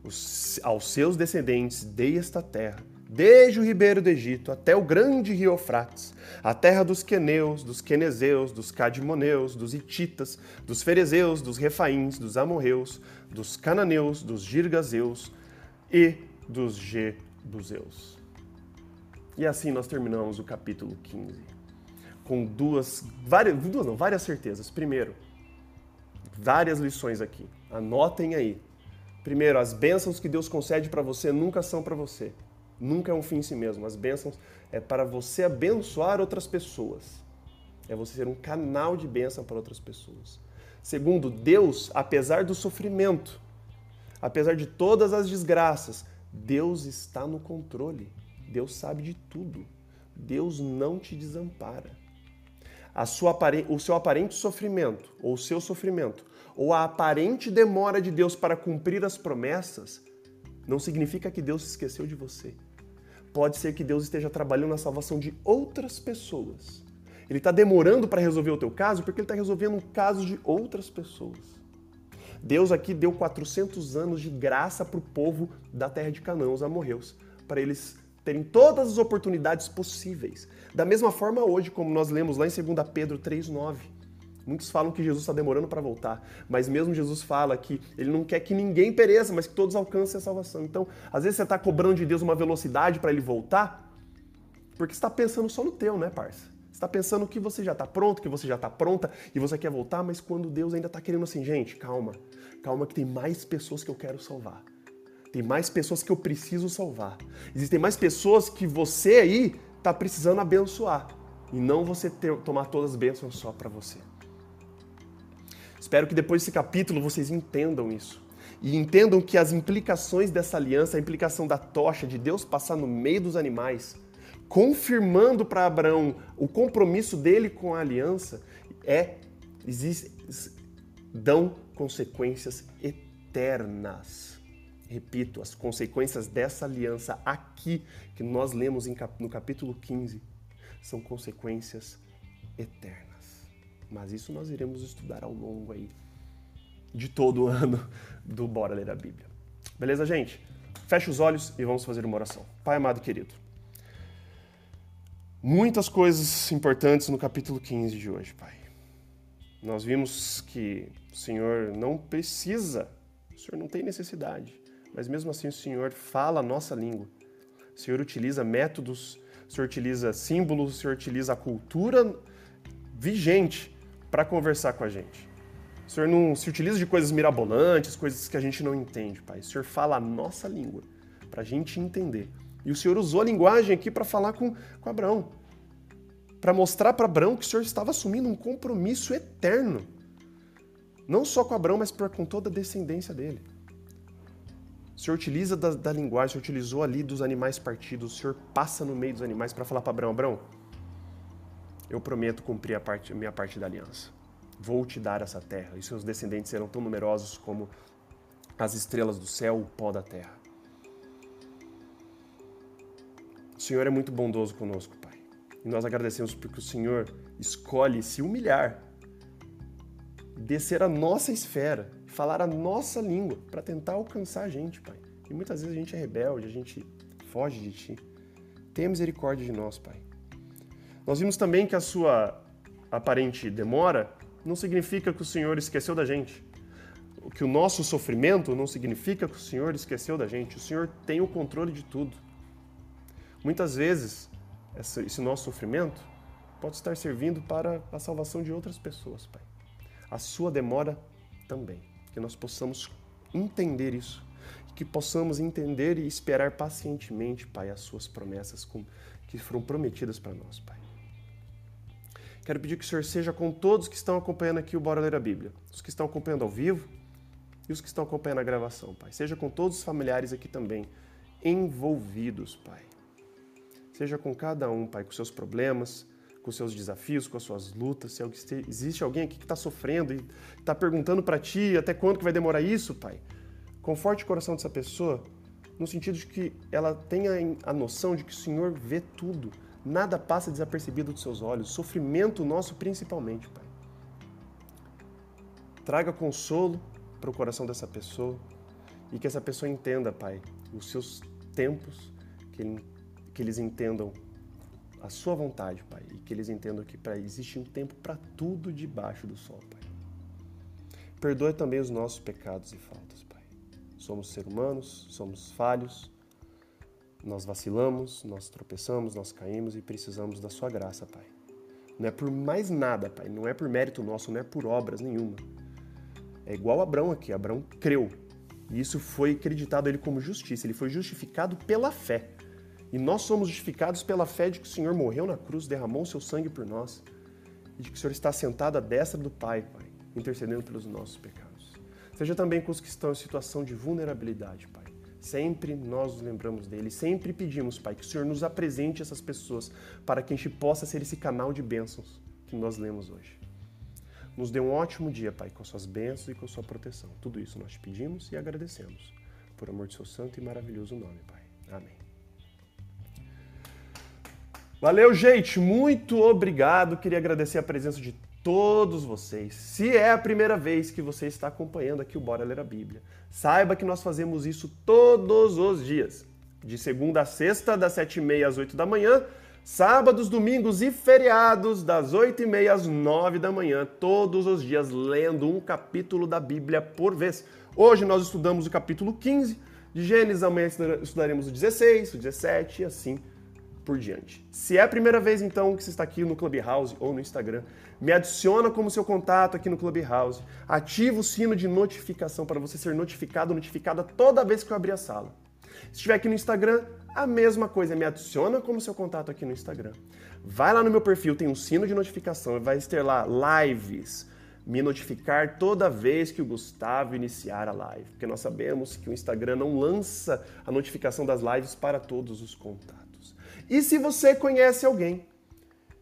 [0.04, 5.34] Os, aos seus descendentes dei esta terra, desde o ribeiro do Egito até o grande
[5.34, 11.58] rio Eufrates, a terra dos queneus, dos quenezeus, dos cadimoneus, dos hititas, dos ferezeus, dos
[11.58, 12.99] refaíns, dos amorreus,
[13.30, 15.32] dos cananeus, dos girgazeus
[15.91, 16.15] e
[16.49, 18.17] dos jebuseus.
[19.38, 21.39] E assim nós terminamos o capítulo 15
[22.23, 24.69] com duas, várias, duas não, várias certezas.
[24.71, 25.13] Primeiro,
[26.38, 27.47] várias lições aqui.
[27.69, 28.60] Anotem aí.
[29.23, 32.32] Primeiro, as bênçãos que Deus concede para você nunca são para você.
[32.79, 33.86] Nunca é um fim em si mesmo.
[33.86, 34.38] As bênçãos
[34.71, 37.21] é para você abençoar outras pessoas.
[37.88, 40.39] É você ser um canal de bênção para outras pessoas.
[40.81, 43.39] Segundo, Deus, apesar do sofrimento,
[44.21, 48.12] apesar de todas as desgraças, Deus está no controle.
[48.49, 49.65] Deus sabe de tudo.
[50.15, 51.91] Deus não te desampara.
[53.07, 53.38] Sua,
[53.69, 56.23] o seu aparente sofrimento, ou o seu sofrimento,
[56.55, 59.99] ou a aparente demora de Deus para cumprir as promessas,
[60.67, 62.54] não significa que Deus se esqueceu de você.
[63.34, 66.84] Pode ser que Deus esteja trabalhando na salvação de outras pessoas.
[67.30, 70.39] Ele está demorando para resolver o teu caso porque ele está resolvendo o caso de
[70.43, 71.39] outras pessoas.
[72.41, 76.62] Deus aqui deu 400 anos de graça para o povo da terra de Canaã, os
[76.62, 77.15] amorreus,
[77.47, 80.47] para eles terem todas as oportunidades possíveis.
[80.73, 83.78] Da mesma forma hoje, como nós lemos lá em 2 Pedro 3,9.
[84.45, 88.23] Muitos falam que Jesus está demorando para voltar, mas mesmo Jesus fala que ele não
[88.23, 90.63] quer que ninguém pereça, mas que todos alcancem a salvação.
[90.63, 93.89] Então, às vezes você está cobrando de Deus uma velocidade para ele voltar,
[94.77, 96.51] porque está pensando só no teu, né, parça?
[96.73, 99.69] Está pensando que você já está pronto, que você já está pronta e você quer
[99.69, 102.12] voltar, mas quando Deus ainda está querendo assim, gente, calma,
[102.62, 104.62] calma que tem mais pessoas que eu quero salvar.
[105.32, 107.17] Tem mais pessoas que eu preciso salvar.
[107.56, 111.08] Existem mais pessoas que você aí está precisando abençoar.
[111.51, 113.97] E não você ter, tomar todas as bênçãos só para você.
[115.84, 118.22] Espero que depois desse capítulo vocês entendam isso.
[118.62, 122.88] E entendam que as implicações dessa aliança, a implicação da tocha, de Deus passar no
[122.88, 123.98] meio dos animais,
[124.48, 128.41] confirmando para Abraão o compromisso dele com a aliança,
[128.86, 129.15] é
[129.67, 130.10] existe,
[131.13, 134.39] dão consequências eternas.
[134.88, 137.84] Repito, as consequências dessa aliança aqui,
[138.15, 138.88] que nós lemos
[139.19, 140.22] no capítulo 15,
[140.82, 142.00] são consequências
[142.58, 143.12] eternas.
[143.93, 145.88] Mas isso nós iremos estudar ao longo aí
[146.93, 147.88] de todo o ano
[148.25, 149.27] do Bora Ler a Bíblia.
[149.77, 150.39] Beleza, gente?
[150.88, 152.43] Feche os olhos e vamos fazer uma oração.
[152.63, 153.34] Pai amado querido,
[155.41, 158.53] muitas coisas importantes no capítulo 15 de hoje, Pai.
[159.62, 162.89] Nós vimos que o Senhor não precisa,
[163.34, 164.60] o Senhor não tem necessidade,
[164.93, 167.08] mas mesmo assim o Senhor fala a nossa língua.
[167.75, 172.15] O Senhor utiliza métodos, o Senhor utiliza símbolos, o Senhor utiliza a cultura
[172.93, 173.72] vigente
[174.13, 175.28] para conversar com a gente.
[175.88, 179.39] O Senhor não se utiliza de coisas mirabolantes, coisas que a gente não entende, Pai.
[179.39, 180.84] O Senhor fala a nossa língua
[181.32, 182.30] para a gente entender.
[182.63, 185.32] E o Senhor usou a linguagem aqui para falar com, com Abraão,
[186.39, 189.82] para mostrar para Abraão que o Senhor estava assumindo um compromisso eterno.
[191.08, 193.41] Não só com Abraão, mas pra, com toda a descendência dele.
[194.95, 198.36] O Senhor utiliza da, da linguagem, o Senhor utilizou ali dos animais partidos, o Senhor
[198.54, 200.39] passa no meio dos animais para falar para Abraão: Abraão,
[201.93, 204.10] eu prometo cumprir a, parte, a minha parte da aliança.
[204.60, 207.69] Vou te dar essa terra, e seus descendentes serão tão numerosos como
[208.58, 210.34] as estrelas do céu, o pó da terra.
[213.56, 215.19] O Senhor é muito bondoso conosco, Pai.
[215.63, 218.84] E nós agradecemos porque o Senhor escolhe se humilhar,
[220.38, 224.97] descer a nossa esfera, falar a nossa língua para tentar alcançar a gente, Pai.
[225.29, 226.86] E muitas vezes a gente é rebelde, a gente
[227.32, 227.95] foge de Ti.
[228.73, 230.01] Tenha misericórdia de nós, Pai.
[231.05, 232.41] Nós vimos também que a sua
[232.89, 234.13] aparente demora
[234.45, 236.43] não significa que o Senhor esqueceu da gente.
[237.35, 240.57] Que o nosso sofrimento não significa que o Senhor esqueceu da gente.
[240.57, 242.15] O Senhor tem o controle de tudo.
[243.43, 244.29] Muitas vezes,
[244.77, 246.01] esse nosso sofrimento
[246.61, 249.41] pode estar servindo para a salvação de outras pessoas, Pai.
[250.09, 250.97] A sua demora
[251.47, 251.81] também.
[252.13, 252.89] Que nós possamos
[253.33, 254.23] entender isso.
[254.75, 258.67] Que possamos entender e esperar pacientemente, Pai, as suas promessas
[259.27, 260.83] que foram prometidas para nós, Pai.
[262.45, 265.15] Quero pedir que o Senhor seja com todos que estão acompanhando aqui o Bora Ler
[265.15, 265.53] a Bíblia.
[265.71, 266.89] Os que estão acompanhando ao vivo
[267.69, 269.13] e os que estão acompanhando a gravação, Pai.
[269.13, 270.86] Seja com todos os familiares aqui também
[271.41, 272.82] envolvidos, Pai.
[273.93, 276.06] Seja com cada um, Pai, com seus problemas,
[276.41, 278.12] com seus desafios, com as suas lutas.
[278.12, 280.25] Se existe alguém aqui que está sofrendo e
[280.60, 283.21] está perguntando para Ti até quando que vai demorar isso, Pai.
[283.82, 285.23] Conforte o coração dessa pessoa
[285.79, 287.32] no sentido de que ela tenha
[287.63, 289.49] a noção de que o Senhor vê tudo
[289.86, 293.63] Nada passa desapercebido dos seus olhos, sofrimento nosso principalmente, Pai.
[295.84, 296.79] Traga consolo
[297.19, 298.40] para o coração dessa pessoa
[299.12, 300.42] e que essa pessoa entenda, Pai,
[300.73, 301.21] os seus
[301.54, 302.13] tempos,
[302.54, 302.63] que,
[303.34, 304.13] que eles entendam
[305.02, 308.71] a sua vontade, Pai, e que eles entendam que pra, existe um tempo para tudo
[308.71, 309.81] debaixo do sol, Pai.
[311.19, 313.44] Perdoe também os nossos pecados e faltas, Pai.
[313.98, 316.10] Somos seres humanos, somos falhos,
[317.24, 321.24] nós vacilamos, nós tropeçamos, nós caímos e precisamos da Sua graça, Pai.
[321.98, 323.30] Não é por mais nada, Pai.
[323.30, 325.36] Não é por mérito nosso, não é por obras nenhuma.
[326.46, 327.32] É igual Abraão aqui.
[327.32, 328.10] Abraão creu.
[328.71, 330.65] E isso foi acreditado a ele como justiça.
[330.65, 332.30] Ele foi justificado pela fé.
[332.92, 336.06] E nós somos justificados pela fé de que o Senhor morreu na cruz, derramou o
[336.06, 337.04] seu sangue por nós.
[337.80, 341.17] E de que o Senhor está sentado à destra do Pai, Pai, intercedendo pelos nossos
[341.17, 341.74] pecados.
[342.15, 344.83] Seja também com os que estão em situação de vulnerabilidade, Pai.
[345.24, 349.71] Sempre nós nos lembramos dele, sempre pedimos, Pai, que o Senhor nos apresente essas pessoas
[350.06, 353.40] para que a gente possa ser esse canal de bênçãos que nós lemos hoje.
[354.36, 357.10] Nos dê um ótimo dia, Pai, com suas bênçãos e com sua proteção.
[357.21, 359.13] Tudo isso nós te pedimos e agradecemos.
[359.56, 361.42] Por amor de seu santo e maravilhoso nome, Pai.
[361.71, 361.96] Amém.
[364.82, 365.58] Valeu, gente.
[365.58, 366.98] Muito obrigado.
[366.98, 368.13] Queria agradecer a presença de
[368.44, 369.56] todos vocês.
[369.56, 373.02] Se é a primeira vez que você está acompanhando aqui o Bora Ler a Bíblia,
[373.31, 376.25] saiba que nós fazemos isso todos os dias.
[376.63, 379.23] De segunda a sexta, das sete e meia às oito da manhã
[379.65, 385.62] Sábados, domingos e feriados, das 8h30 às 9 da manhã, todos os dias, lendo um
[385.62, 387.46] capítulo da Bíblia por vez.
[387.73, 389.58] Hoje nós estudamos o capítulo 15
[389.94, 390.67] de Gênesis, amanhã
[391.02, 393.19] estudaremos o 16, o 17 e assim
[393.84, 394.46] por diante.
[394.52, 397.63] Se é a primeira vez então que você está aqui no Clubhouse ou no Instagram,
[398.00, 402.77] me adiciona como seu contato aqui no Clubhouse, ativa o sino de notificação para você
[402.77, 405.34] ser notificado, notificada toda vez que eu abrir a sala.
[405.92, 406.84] Se estiver aqui no Instagram,
[407.15, 409.92] a mesma coisa, me adiciona como seu contato aqui no Instagram.
[410.44, 413.25] Vai lá no meu perfil, tem um sino de notificação, vai ter lá
[413.63, 414.27] lives,
[414.65, 419.13] me notificar toda vez que o Gustavo iniciar a live, porque nós sabemos que o
[419.13, 423.02] Instagram não lança a notificação das lives para todos os contatos.
[423.69, 425.25] E se você conhece alguém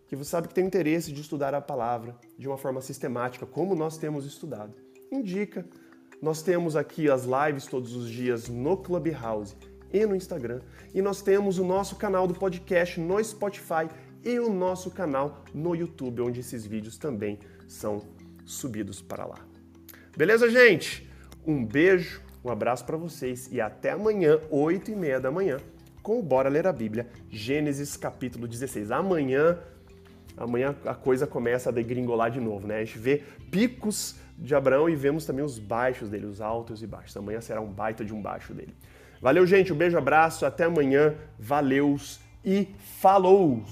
[0.07, 3.74] que você sabe que tem interesse de estudar a palavra de uma forma sistemática, como
[3.74, 4.74] nós temos estudado,
[5.09, 5.66] indica.
[6.22, 9.55] Nós temos aqui as lives todos os dias no Clubhouse
[9.93, 10.59] e no Instagram.
[10.93, 13.88] E nós temos o nosso canal do podcast no Spotify
[14.22, 18.01] e o nosso canal no YouTube, onde esses vídeos também são
[18.45, 19.39] subidos para lá.
[20.16, 21.09] Beleza, gente?
[21.47, 25.57] Um beijo, um abraço para vocês e até amanhã, 8 e meia da manhã,
[26.02, 28.91] com o Bora Ler a Bíblia, Gênesis capítulo 16.
[28.91, 29.58] Amanhã,
[30.36, 32.78] amanhã a coisa começa a degringolar de novo, né?
[32.78, 36.88] A gente vê picos de Abraão e vemos também os baixos dele, os altos e
[36.88, 37.16] baixos.
[37.16, 38.74] Amanhã será um baita de um baixo dele.
[39.22, 39.72] Valeu, gente.
[39.72, 40.45] Um beijo, abraço.
[40.45, 41.16] Até amanhã.
[41.38, 42.68] Valeus e
[42.99, 43.64] falou!